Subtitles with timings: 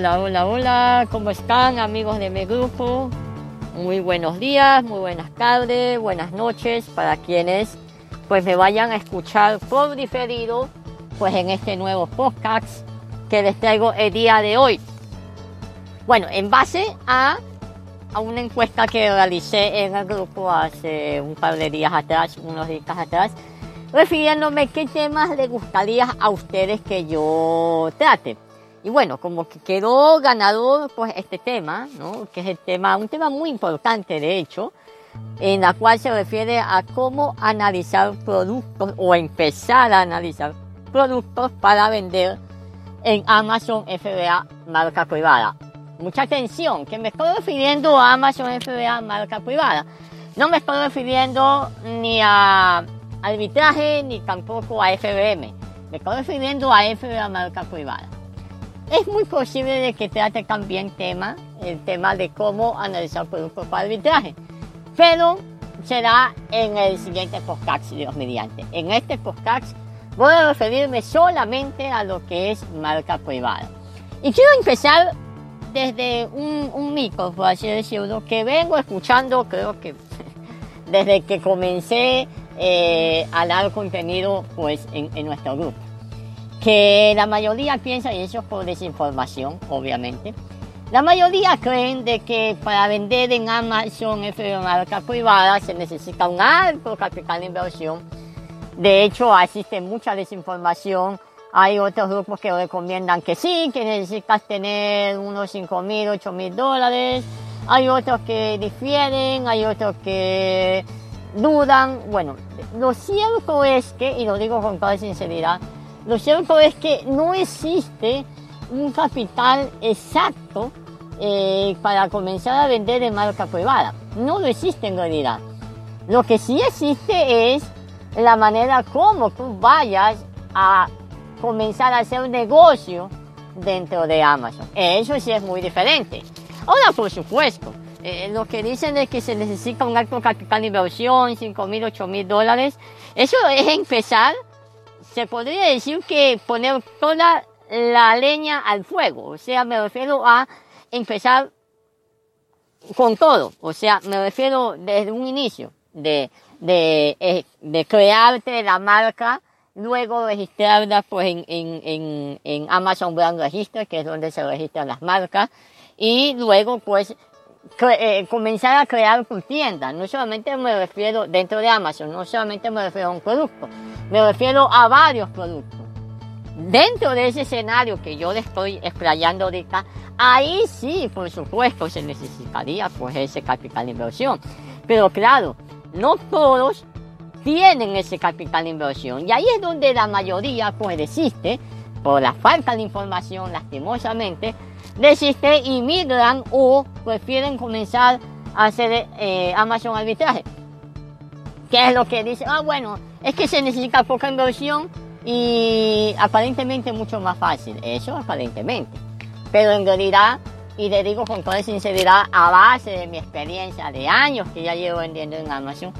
[0.00, 1.08] Hola, hola, hola.
[1.10, 3.10] ¿Cómo están amigos de mi grupo?
[3.74, 7.76] Muy buenos días, muy buenas tardes, buenas noches para quienes
[8.26, 10.70] pues me vayan a escuchar por diferido
[11.18, 12.88] pues en este nuevo podcast
[13.28, 14.80] que les traigo el día de hoy.
[16.06, 17.36] Bueno, en base a,
[18.14, 22.68] a una encuesta que realicé en el grupo hace un par de días atrás, unos
[22.68, 23.32] días atrás,
[23.92, 28.38] refiriéndome qué temas les gustaría a ustedes que yo trate.
[28.82, 32.28] Y bueno, como que quedó ganador pues este tema, ¿no?
[32.32, 34.72] que es el tema, un tema muy importante de hecho,
[35.38, 40.54] en la cual se refiere a cómo analizar productos o empezar a analizar
[40.92, 42.38] productos para vender
[43.04, 45.56] en Amazon FBA marca privada.
[45.98, 49.84] Mucha atención, que me estoy refiriendo a Amazon FBA marca privada.
[50.36, 52.84] No me estoy refiriendo ni a
[53.20, 55.52] arbitraje ni tampoco a FBM.
[55.90, 58.19] Me estoy refiriendo a FBA marca privada.
[58.90, 63.84] Es muy posible de que trate también tema, el tema de cómo analizar productos para
[63.84, 64.34] arbitraje.
[64.96, 65.38] Pero
[65.84, 68.66] será en el siguiente podcast, Dios mediante.
[68.72, 69.76] En este podcast
[70.16, 73.70] voy a referirme solamente a lo que es marca privada.
[74.24, 75.12] Y quiero empezar
[75.72, 79.94] desde un, un mito, por así decirlo, que vengo escuchando, creo que
[80.90, 82.26] desde que comencé
[82.58, 85.89] eh, a dar contenido pues, en nuestro grupo
[86.60, 90.34] que la mayoría piensa, y eso es por desinformación, obviamente,
[90.92, 96.40] la mayoría creen de que para vender en Amazon F marca privada se necesita un
[96.40, 98.02] alto capital de inversión.
[98.76, 101.20] De hecho, existe mucha desinformación.
[101.52, 106.56] Hay otros grupos que recomiendan que sí, que necesitas tener unos 5 mil, 8 mil
[106.56, 107.24] dólares.
[107.68, 110.84] Hay otros que difieren, hay otros que
[111.36, 112.00] dudan.
[112.10, 112.34] Bueno,
[112.76, 115.60] lo cierto es que, y lo digo con toda sinceridad,
[116.06, 118.24] lo cierto es que no existe
[118.70, 120.70] un capital exacto
[121.20, 123.94] eh, para comenzar a vender de marca privada.
[124.16, 125.38] No lo existe en realidad.
[126.08, 127.62] Lo que sí existe es
[128.16, 130.24] la manera como tú vayas
[130.54, 130.88] a
[131.40, 133.10] comenzar a hacer un negocio
[133.56, 134.68] dentro de Amazon.
[134.74, 136.22] Eso sí es muy diferente.
[136.66, 137.72] Ahora, por supuesto,
[138.02, 141.84] eh, lo que dicen es que se necesita un alto capital de inversión, 5 mil,
[141.84, 142.78] 8 mil dólares.
[143.14, 144.34] Eso es empezar
[145.12, 149.26] se podría decir que poner toda la leña al fuego.
[149.26, 150.48] O sea, me refiero a
[150.90, 151.50] empezar
[152.96, 153.52] con todo.
[153.60, 159.42] O sea, me refiero desde un inicio de, de, eh, de crearte la marca,
[159.74, 165.02] luego registrarla pues en, en, en, Amazon Brand Register, que es donde se registran las
[165.02, 165.50] marcas,
[165.96, 167.14] y luego pues
[167.98, 169.92] eh, comenzar a crear tu tienda.
[169.92, 173.68] No solamente me refiero dentro de Amazon, no solamente me refiero a un producto,
[174.10, 175.80] me refiero a varios productos.
[176.56, 179.84] Dentro de ese escenario que yo le estoy explayando ahorita,
[180.18, 184.38] ahí sí, por supuesto, se necesitaría pues ese capital de inversión.
[184.86, 185.56] Pero claro,
[185.94, 186.84] no todos
[187.44, 189.26] tienen ese capital de inversión.
[189.26, 191.58] Y ahí es donde la mayoría pues desiste
[192.02, 194.54] por la falta de información, lastimosamente,
[195.00, 198.20] desiste y migran o prefieren comenzar
[198.54, 200.44] a hacer eh, Amazon arbitraje.
[201.70, 202.44] ¿Qué es lo que dice?
[202.46, 204.90] Ah, bueno, es que se necesita poca inversión
[205.24, 207.76] y aparentemente mucho más fácil.
[207.82, 208.90] Eso aparentemente.
[209.50, 210.38] Pero en realidad,
[210.76, 214.74] y le digo con toda sinceridad, a base de mi experiencia de años que ya
[214.74, 215.92] llevo vendiendo en Amazon,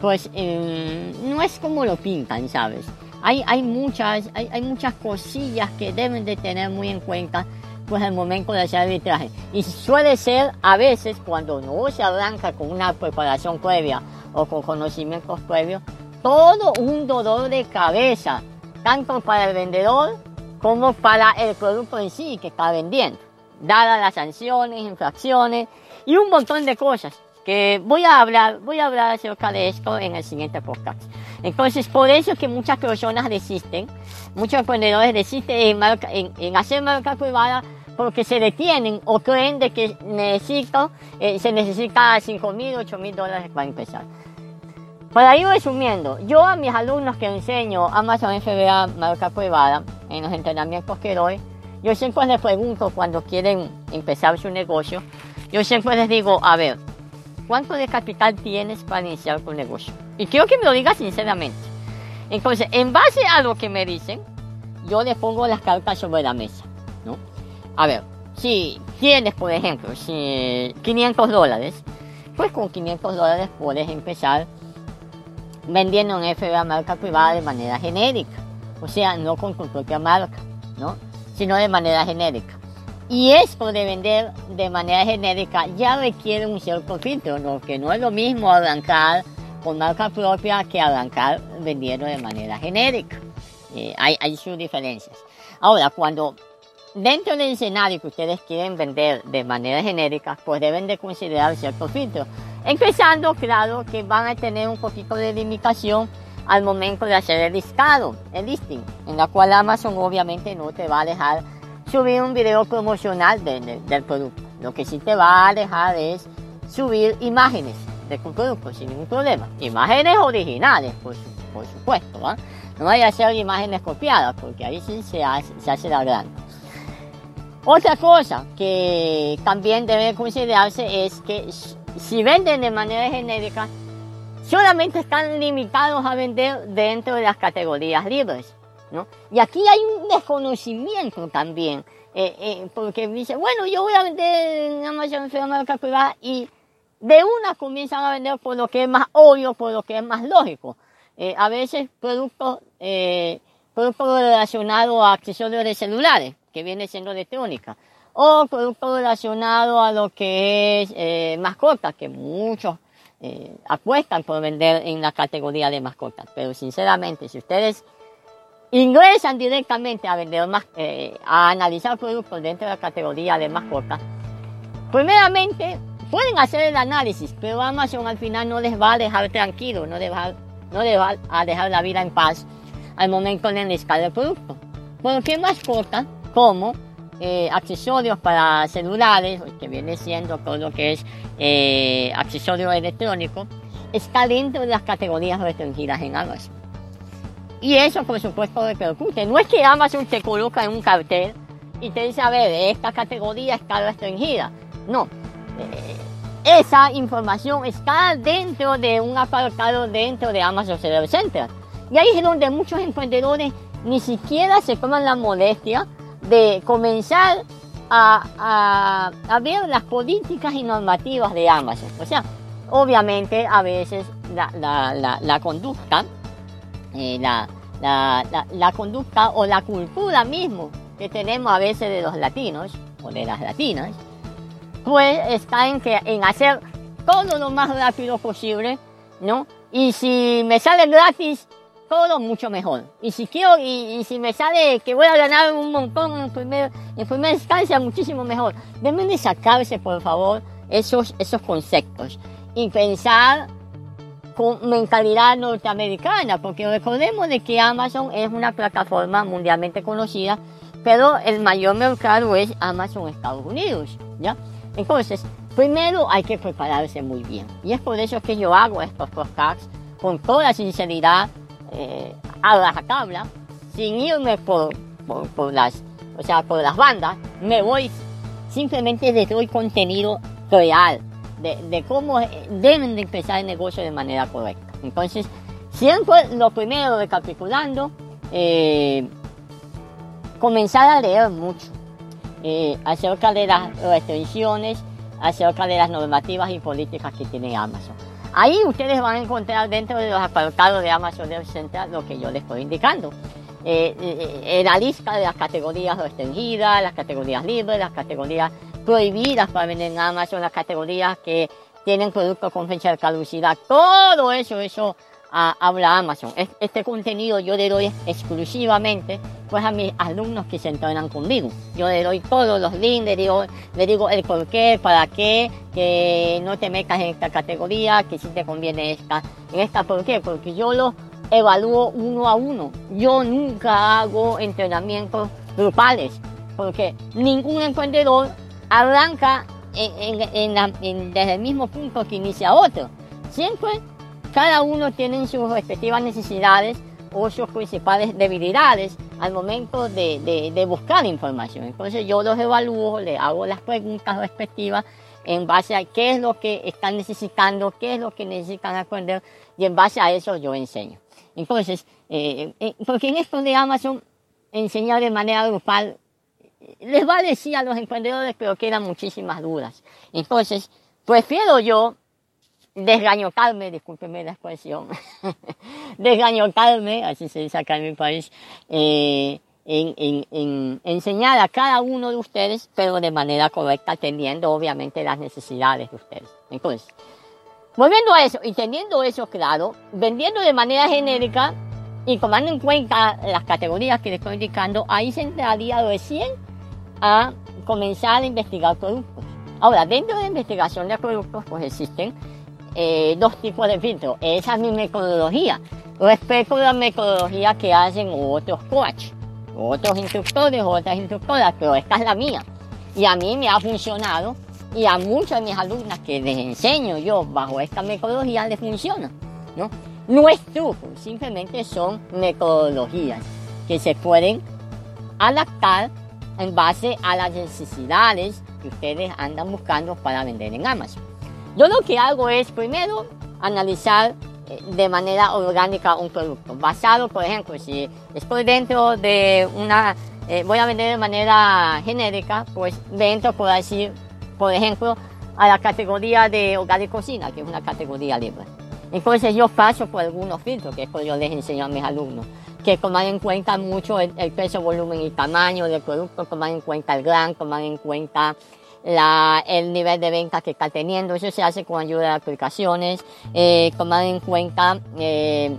[0.00, 2.86] pues eh, no es como lo pintan, ¿sabes?
[3.22, 7.46] Hay, hay, muchas, hay, hay muchas cosillas que deben de tener muy en cuenta
[7.92, 9.28] pues el momento de hacer arbitraje.
[9.52, 14.00] Y suele ser a veces cuando no se arranca con una preparación previa
[14.32, 15.82] o con conocimientos previos,
[16.22, 18.42] todo un dolor de cabeza,
[18.82, 20.16] tanto para el vendedor
[20.62, 23.18] como para el producto en sí que está vendiendo,
[23.60, 25.68] dadas las sanciones, infracciones
[26.06, 27.12] y un montón de cosas
[27.44, 31.02] que voy a hablar, voy a hablar acerca de esto en el siguiente podcast.
[31.42, 33.86] Entonces, por eso es que muchas personas desisten,
[34.34, 37.62] muchos emprendedores desisten en, en, hacer marca privada
[37.96, 40.90] porque se detienen o creen de que necesito,
[41.20, 44.04] eh, se necesita 5 mil, 8 mil dólares para empezar.
[45.12, 50.32] Para ir resumiendo, yo a mis alumnos que enseño Amazon FBA marca privada en los
[50.32, 51.38] entrenamientos que doy,
[51.82, 55.02] yo siempre les pregunto cuando quieren empezar su negocio,
[55.50, 56.78] yo siempre les digo, a ver,
[57.46, 59.92] ¿cuánto de capital tienes para iniciar tu negocio?
[60.16, 61.58] Y quiero que me lo digas sinceramente.
[62.30, 64.20] Entonces, en base a lo que me dicen,
[64.88, 66.64] yo les pongo las cartas sobre la mesa,
[67.04, 67.18] ¿no?
[67.76, 68.02] A ver,
[68.36, 71.74] si tienes, por ejemplo, si 500 dólares,
[72.36, 74.46] pues con 500 dólares puedes empezar
[75.68, 78.42] vendiendo en FBA marca privada de manera genérica.
[78.80, 80.38] O sea, no con tu propia marca,
[80.78, 80.96] ¿no?
[81.36, 82.58] Sino de manera genérica.
[83.08, 87.60] Y esto de vender de manera genérica ya requiere un cierto filtro, ¿no?
[87.78, 89.22] no es lo mismo arrancar
[89.62, 93.18] con marca propia que arrancar vendiendo de manera genérica.
[93.76, 95.16] Eh, hay, hay sus diferencias.
[95.60, 96.34] Ahora, cuando
[96.94, 101.90] dentro del escenario que ustedes quieren vender de manera genérica, pues deben de considerar ciertos
[101.90, 102.26] filtros.
[102.64, 106.08] Empezando, claro, que van a tener un poquito de limitación
[106.46, 110.88] al momento de hacer el listado, el listing, en la cual Amazon obviamente no te
[110.88, 111.42] va a dejar
[111.90, 114.42] subir un video promocional del producto.
[114.60, 116.26] Lo que sí te va a dejar es
[116.68, 117.74] subir imágenes
[118.08, 119.48] de tu producto sin ningún problema.
[119.60, 121.14] Imágenes originales, por,
[121.66, 122.20] supuesto.
[122.20, 122.36] ¿va?
[122.78, 126.41] No vaya a ser imágenes copiadas, porque ahí sí se hace, se hace la gran.
[127.64, 131.46] Otra cosa que también debe considerarse es que
[131.96, 133.68] si venden de manera genérica,
[134.44, 138.52] solamente están limitados a vender dentro de las categorías libres.
[138.90, 139.06] ¿no?
[139.30, 144.72] Y aquí hay un desconocimiento también, eh, eh, porque dice, bueno, yo voy a vender
[144.72, 146.48] en Amazon marca privada y
[146.98, 150.04] de una comienzan a vender por lo que es más obvio, por lo que es
[150.04, 150.76] más lógico.
[151.16, 152.58] Eh, a veces productos,
[153.72, 157.76] productos relacionados a accesorios de celulares, que viene siendo electrónica,
[158.12, 162.76] o productos relacionados a lo que es mascotas, que muchos
[163.24, 166.26] eh, apuestan por vender en la categoría de mascotas.
[166.34, 167.84] Pero sinceramente, si ustedes
[168.72, 174.00] ingresan directamente a vender más, eh, a analizar productos dentro de la categoría de mascotas,
[174.90, 175.78] primeramente
[176.10, 179.98] pueden hacer el análisis, pero Amazon al final no les va a dejar tranquilo, no
[179.98, 180.32] les va,
[180.72, 182.44] no les va a dejar la vida en paz
[182.96, 184.56] al momento de enlistar el producto.
[185.00, 186.72] Porque mascotas, como
[187.20, 191.06] eh, accesorios para celulares, que viene siendo todo lo que es
[191.38, 193.46] eh, accesorio electrónico,
[193.92, 196.52] está dentro de las categorías restringidas en Amazon.
[197.60, 199.24] Y eso, por supuesto, repercute.
[199.24, 201.32] No es que Amazon te coloca en un cartel
[201.80, 204.50] y te dice, a ver, esta categoría está restringida.
[204.88, 205.04] No.
[205.60, 205.96] Eh,
[206.58, 211.46] esa información está dentro de un apartado dentro de Amazon Seller Center.
[211.88, 213.52] Y ahí es donde muchos emprendedores
[213.84, 215.86] ni siquiera se toman la molestia
[216.28, 217.44] de comenzar
[217.90, 221.90] a, a, ver las políticas y normativas de Amazon.
[222.00, 222.24] O sea,
[222.70, 226.04] obviamente a veces la, la, la, conducta,
[226.94, 227.48] eh, la,
[227.82, 232.72] la, conducta o la cultura mismo que tenemos a veces de los latinos
[233.02, 233.90] o de las latinas,
[234.84, 236.60] pues está en, que, en hacer
[237.04, 238.78] todo lo más rápido posible,
[239.20, 239.46] ¿no?
[239.70, 241.46] Y si me sale gratis,
[241.92, 242.84] todo mucho mejor.
[243.02, 246.72] Y si quiero, y, si me sale que voy a ganar un montón en, primer,
[246.96, 248.54] en primera instancia, muchísimo mejor.
[248.80, 252.18] Deben de sacarse, por favor, esos, esos conceptos
[252.54, 253.48] y pensar
[254.34, 260.38] con mentalidad norteamericana, porque recordemos de que Amazon es una plataforma mundialmente conocida,
[260.82, 264.34] pero el mayor mercado es Amazon Estados Unidos, ¿ya?
[264.78, 265.22] Entonces,
[265.54, 267.46] primero hay que prepararse muy bien.
[267.62, 269.68] Y es por eso que yo hago estos podcasts
[270.00, 271.28] con toda sinceridad,
[271.72, 273.26] eh, a la tabla,
[273.74, 274.76] sin irme por,
[275.34, 275.82] por, las,
[276.18, 277.90] o sea, por las bandas, me voy,
[278.50, 280.18] simplemente les doy contenido
[280.50, 281.00] real
[281.40, 284.72] de, de cómo deben de empezar el negocio de manera correcta.
[284.82, 285.26] Entonces,
[285.70, 287.90] siempre lo primero, recapitulando,
[288.30, 289.08] eh,
[290.38, 291.68] comenzar a leer mucho
[292.42, 294.82] eh, acerca de las restricciones,
[295.20, 297.94] acerca de las normativas y políticas que tiene Amazon.
[298.34, 302.18] Ahí ustedes van a encontrar dentro de los apartados de Amazon Web Center lo que
[302.18, 303.10] yo les estoy indicando.
[303.64, 308.50] Eh, eh, eh, la lista de las categorías restringidas, las categorías libres, las categorías
[308.84, 311.48] prohibidas para vender en Amazon, las categorías que
[311.84, 314.96] tienen productos con fecha de caducidad, todo eso, eso
[315.32, 316.32] habla Amazon.
[316.60, 321.50] Este contenido yo le doy exclusivamente pues a mis alumnos que se entrenan conmigo.
[321.74, 325.50] Yo le doy todos los links, le digo, le digo el por qué, para qué,
[325.74, 329.22] que no te metas en esta categoría, que si te conviene esta,
[329.52, 330.20] en esta, ¿por qué?
[330.20, 330.94] Porque yo lo
[331.30, 332.70] evalúo uno a uno.
[332.92, 336.12] Yo nunca hago entrenamientos grupales,
[336.56, 338.28] porque ningún emprendedor
[338.68, 342.88] arranca desde el mismo punto que inicia otro.
[343.30, 343.70] Siempre
[344.32, 346.78] cada uno tiene sus respectivas necesidades
[347.12, 351.66] o sus principales debilidades al momento de, buscar información.
[351.66, 354.84] Entonces yo los evalúo, les hago las preguntas respectivas
[355.24, 359.22] en base a qué es lo que están necesitando, qué es lo que necesitan aprender
[359.56, 360.98] y en base a eso yo enseño.
[361.36, 364.02] Entonces, eh, eh, porque en esto de Amazon
[364.50, 365.98] enseñar de manera grupal
[366.80, 369.84] les va a decir a los emprendedores pero quedan muchísimas dudas.
[370.12, 370.70] Entonces,
[371.04, 371.96] prefiero yo
[372.74, 374.88] desgañotarme, discúlpeme la expresión,
[375.98, 378.32] desgañotarme, así se dice acá en mi país,
[378.68, 384.50] eh, en, en, en, enseñar a cada uno de ustedes, pero de manera correcta, teniendo
[384.50, 386.28] obviamente las necesidades de ustedes.
[386.50, 386.88] Entonces,
[387.76, 391.54] volviendo a eso y teniendo eso claro, vendiendo de manera genérica
[392.06, 396.28] y tomando en cuenta las categorías que les estoy indicando, ahí se entraría recién
[397.00, 397.32] a
[397.64, 399.24] comenzar a investigar productos.
[399.60, 402.12] Ahora, dentro de investigación de productos, pues existen
[402.74, 404.16] eh, dos tipos de filtros.
[404.20, 405.60] Esa es mi metodología
[405.98, 409.12] respecto a la metodología que hacen otros coaches,
[409.56, 412.44] otros instructores, otras instructoras, pero esta es la mía.
[412.96, 414.36] Y a mí me ha funcionado
[414.74, 419.10] y a muchas de mis alumnas que les enseño yo bajo esta metodología les funciona.
[419.56, 419.70] ¿no?
[420.08, 423.22] no es truco, simplemente son metodologías
[423.68, 424.42] que se pueden
[425.18, 425.90] adaptar
[426.38, 431.02] en base a las necesidades que ustedes andan buscando para vender en Amazon.
[431.54, 433.06] Yo lo que hago es primero
[433.40, 434.14] analizar
[434.48, 439.94] eh, de manera orgánica un producto, basado, por ejemplo, si estoy dentro de una,
[440.28, 443.92] eh, voy a vender de manera genérica, pues dentro, por decir,
[444.38, 444.96] por ejemplo,
[445.36, 448.44] a la categoría de hogar y cocina, que es una categoría libre.
[448.90, 452.24] Entonces yo paso por algunos filtros, que es yo les enseño a mis alumnos,
[452.64, 456.60] que toman en cuenta mucho el, el peso, volumen y tamaño del producto, toman en
[456.62, 458.36] cuenta el gran, toman en cuenta
[458.84, 461.14] la, el nivel de venta que está teniendo.
[461.14, 465.56] Eso se hace con ayuda de aplicaciones, eh, tomar en cuenta eh,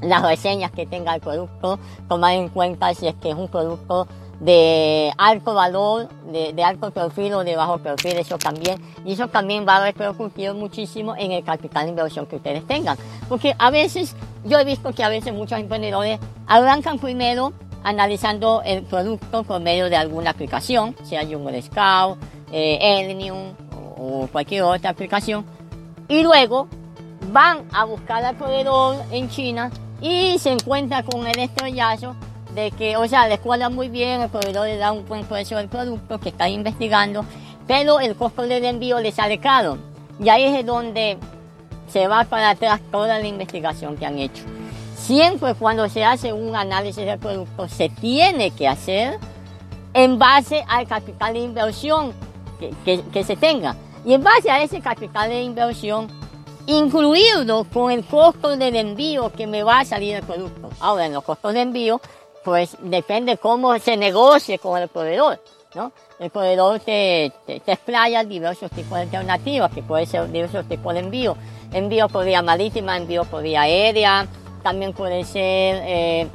[0.00, 4.06] las reseñas que tenga el producto, tomar en cuenta si es que es un producto
[4.40, 8.80] de alto valor, de, de, alto perfil o de bajo perfil, eso también.
[9.04, 12.96] Y eso también va a repercutir muchísimo en el capital de inversión que ustedes tengan.
[13.28, 17.52] Porque a veces, yo he visto que a veces muchos emprendedores arrancan primero
[17.84, 22.18] analizando el producto por medio de alguna aplicación, sea Jungle Scout,
[22.52, 23.32] eh,
[23.98, 25.44] o, cualquier otra aplicación,
[26.08, 26.68] y luego
[27.30, 29.70] van a buscar al proveedor en China
[30.00, 32.14] y se encuentra con el estrellazo
[32.54, 35.56] de que, o sea, le cuadra muy bien, el proveedor le da un buen precio
[35.56, 37.24] del producto que está investigando,
[37.66, 39.78] pero el costo del envío le sale caro.
[40.22, 41.16] Y ahí es donde
[41.88, 44.42] se va para atrás toda la investigación que han hecho.
[45.02, 49.18] Siempre cuando se hace un análisis del producto se tiene que hacer
[49.94, 52.12] en base al capital de inversión
[52.84, 53.74] que, que, se tenga.
[54.04, 56.06] Y en base a ese capital de inversión,
[56.66, 60.70] incluirlo con el costo del envío que me va a salir el producto.
[60.78, 62.00] Ahora, en los costos de envío,
[62.44, 65.42] pues depende cómo se negocie con el proveedor,
[65.74, 65.90] ¿no?
[66.20, 70.94] El proveedor te, te, te explaya diversos tipos de alternativas, que puede ser diversos tipos
[70.94, 71.36] de envío.
[71.72, 74.28] Envío por vía marítima, envío por vía aérea,
[74.62, 76.28] también puede ser eh,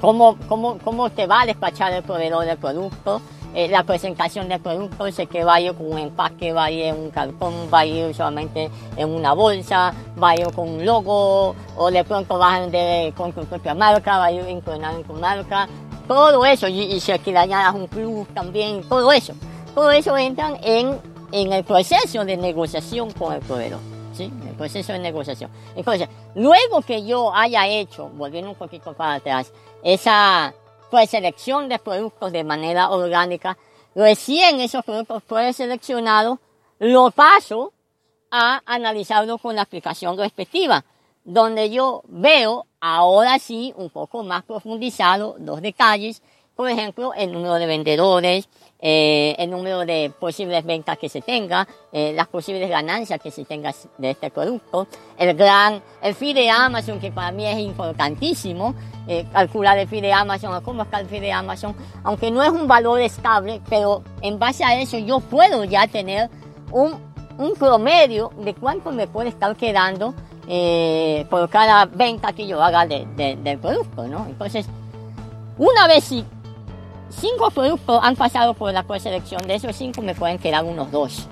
[0.00, 3.20] cómo, cómo, cómo te va a despachar el proveedor del producto,
[3.54, 7.52] eh, la presentación del producto, sé que vaya con un empaque, vaya en un cartón,
[7.70, 13.32] vaya solamente en una bolsa, vaya con un logo, o de pronto vas de, con
[13.32, 15.68] tu propia marca, vaya inclinado con marca,
[16.08, 19.34] todo eso, y, y si que le añadas un plus también, todo eso,
[19.74, 20.98] todo eso entran en,
[21.30, 23.80] en el proceso de negociación con el proveedor.
[24.12, 24.32] ¿Sí?
[24.46, 25.50] El proceso de negociación.
[25.74, 29.52] Entonces, luego que yo haya hecho, volviendo un poquito para atrás,
[29.82, 30.54] esa
[30.90, 33.56] preselección de productos de manera orgánica,
[33.94, 36.38] recién esos productos preseleccionados
[36.78, 37.72] lo paso
[38.30, 40.84] a analizarlo con la aplicación respectiva,
[41.24, 46.22] donde yo veo ahora sí un poco más profundizado los detalles,
[46.62, 51.66] por ejemplo, el número de vendedores, eh, el número de posibles ventas que se tenga,
[51.90, 54.86] eh, las posibles ganancias que se tenga de este producto,
[55.18, 58.76] el gran, el fee de Amazon, que para mí es importantísimo,
[59.08, 62.50] eh, calcular el fee de Amazon, cómo está el fee de Amazon, aunque no es
[62.50, 66.30] un valor estable, pero en base a eso yo puedo ya tener
[66.70, 66.94] un,
[67.38, 70.14] un promedio de cuánto me puede estar quedando
[70.46, 74.26] eh, por cada venta que yo haga de, de, del producto, ¿no?
[74.26, 74.64] Entonces,
[75.58, 76.24] una vez si
[77.20, 79.46] cinco productos han pasado por la preselección.
[79.46, 81.28] De esos cinco me pueden quedar unos dos,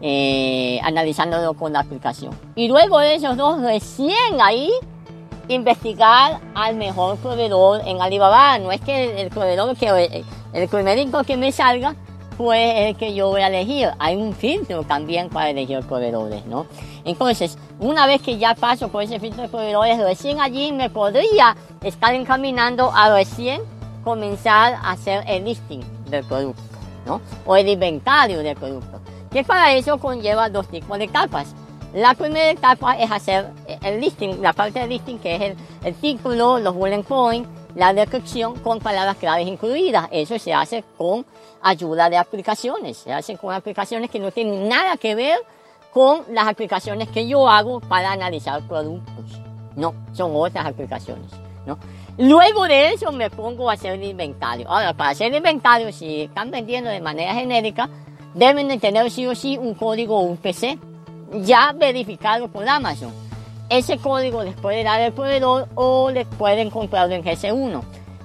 [0.00, 2.36] eh, analizándolo con la aplicación.
[2.54, 4.70] Y luego de esos dos, recién ahí,
[5.48, 8.58] investigar al mejor proveedor en Alibaba.
[8.58, 11.94] No es que el, proveedor que el, el primerito que me salga,
[12.36, 13.90] pues el que yo voy a elegir.
[13.98, 16.66] Hay un filtro también para elegir proveedores, ¿no?
[17.04, 21.56] Entonces, una vez que ya paso por ese filtro de proveedores, recién allí me podría
[21.82, 23.62] estar encaminando a recién
[24.06, 26.62] comenzar a hacer el listing del producto,
[27.04, 27.20] ¿no?
[27.44, 29.00] O el inventario del producto.
[29.32, 31.56] Que para eso conlleva dos tipos de etapas.
[31.92, 33.50] La primera etapa es hacer
[33.82, 37.92] el listing, la parte del listing que es el, el título, los bullet points, la
[37.92, 40.06] descripción con palabras claves incluidas.
[40.12, 41.26] Eso se hace con
[41.60, 42.98] ayuda de aplicaciones.
[42.98, 45.40] Se hace con aplicaciones que no tienen nada que ver
[45.92, 49.40] con las aplicaciones que yo hago para analizar productos.
[49.74, 51.32] No, son otras aplicaciones.
[51.66, 51.76] ¿no?
[52.18, 54.68] Luego de eso me pongo a hacer el inventario.
[54.68, 57.88] Ahora, para hacer el inventario, si están vendiendo de manera genérica,
[58.34, 60.78] deben de tener sí o sí un código UPC
[61.42, 63.12] ya verificado por Amazon.
[63.68, 67.82] Ese código les puede dar el proveedor o les pueden comprarlo en GS1.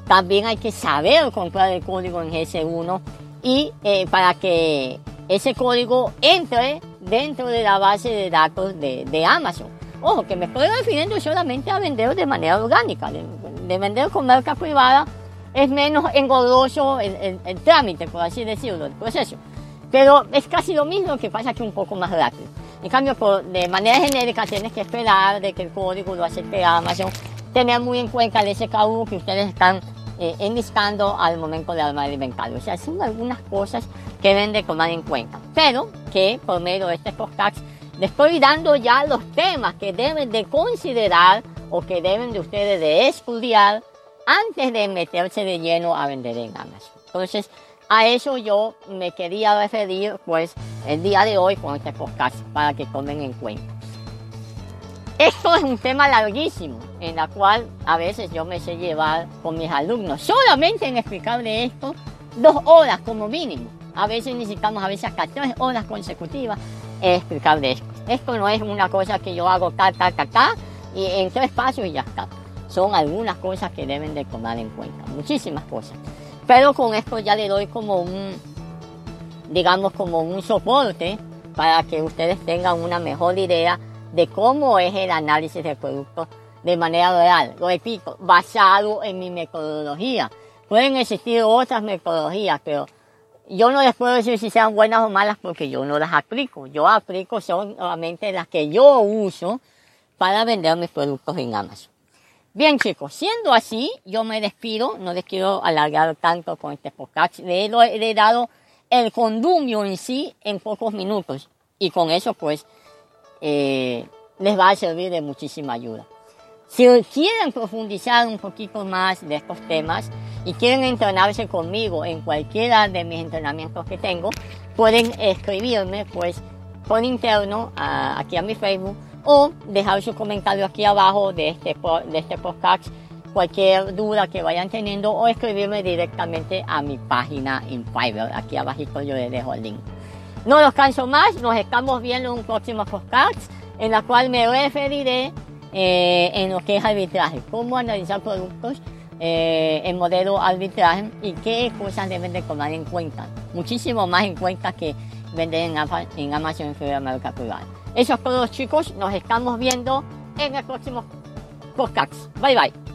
[0.08, 3.02] También hay que saber comprar el código en GS1
[3.42, 9.68] y eh, para que ese código entre dentro de la base de datos de, Amazon.
[10.02, 13.12] Ojo, que me estoy refiriendo solamente a vender de manera orgánica.
[13.12, 15.06] De, vender con marca privada
[15.54, 19.38] es menos engorroso el, el, trámite, por así decirlo, el proceso.
[19.92, 22.46] Pero es casi lo mismo que pasa que un poco más rápido.
[22.84, 27.12] En cambio, de manera genérica tienes que esperar de que el código lo acepte Amazon,
[27.54, 29.80] tener muy en cuenta el SKU que ustedes están
[30.20, 32.58] eh, enlistando al momento de armar el inventario.
[32.58, 33.86] O sea, son algunas cosas
[34.22, 35.40] que deben de tomar en cuenta.
[35.54, 37.58] Pero que por medio de este podcast
[38.02, 42.80] les estoy dando ya los temas que deben de considerar o que deben de ustedes
[42.80, 43.84] de estudiar
[44.26, 47.00] antes de meterse de lleno a vender en Amazon.
[47.06, 47.48] Entonces,
[47.90, 50.56] a eso yo me quería referir pues
[50.88, 53.72] el día de hoy con este podcast para que tomen en cuenta.
[55.20, 59.60] Esto es un tema larguísimo, en la cual a veces yo me sé llevar con
[59.60, 60.24] mis alumnos.
[60.24, 61.94] Solamente en explicarle esto,
[62.38, 63.70] dos horas como mínimo.
[63.94, 66.58] A veces necesitamos a veces hasta tres horas consecutivas
[67.02, 67.91] explicarle esto.
[68.08, 70.56] Esto no es una cosa que yo hago ta, ta, ta, ta,
[70.96, 72.28] y en tres pasos y ya está.
[72.68, 75.98] Son algunas cosas que deben de tomar en cuenta, muchísimas cosas.
[76.48, 78.34] Pero con esto ya le doy como un,
[79.50, 81.18] digamos, como un soporte
[81.56, 83.80] para que ustedes tengan una mejor idea
[84.14, 86.28] de cómo es el análisis del producto
[86.64, 87.56] de manera real.
[87.60, 90.30] Lo repito, basado en mi metodología.
[90.68, 92.86] Pueden existir otras metodologías, pero
[93.50, 96.68] yo no les puedo decir si sean buenas o malas porque yo no las aplico.
[96.68, 99.60] Yo aplico solamente las que yo uso
[100.18, 101.92] para vender mis productos en Amazon.
[102.54, 107.40] Bien chicos, siendo así, yo me despido, no les quiero alargar tanto con este podcast.
[107.40, 108.50] Le he, dado
[108.90, 111.50] el condumio en sí en pocos minutos
[111.80, 112.66] y con eso pues
[113.40, 114.06] eh,
[114.38, 116.06] les va a servir de muchísima ayuda.
[116.68, 120.10] Si quieren profundizar un poquito más de estos temas
[120.46, 124.30] y quieren entrenarse conmigo en cualquiera de mis entrenamientos que tengo,
[124.76, 126.42] pueden escribirme pues
[126.88, 131.76] por interno aquí a mi Facebook o dejar su comentario aquí abajo de este,
[132.08, 132.88] de este podcast,
[133.34, 138.32] cualquier duda que vayan teniendo o escribirme directamente a mi página en Fiverr.
[138.34, 139.80] Aquí abajito yo les dejo el link.
[140.46, 144.48] No los canso más, nos estamos viendo en un próximo podcast en la cual me
[144.48, 145.32] referiré
[145.72, 148.82] eh, en lo que es arbitraje, cómo analizar productos
[149.24, 153.28] eh, en modelo arbitraje y qué cosas deben de tomar en cuenta.
[153.54, 154.96] Muchísimo más en cuenta que
[155.36, 157.62] vender en, Amazon en Fibra Marca Privada.
[157.94, 160.04] Eso es todo chicos, nos estamos viendo
[160.40, 161.06] en el próximo
[161.76, 162.36] podcast.
[162.42, 162.91] Bye bye.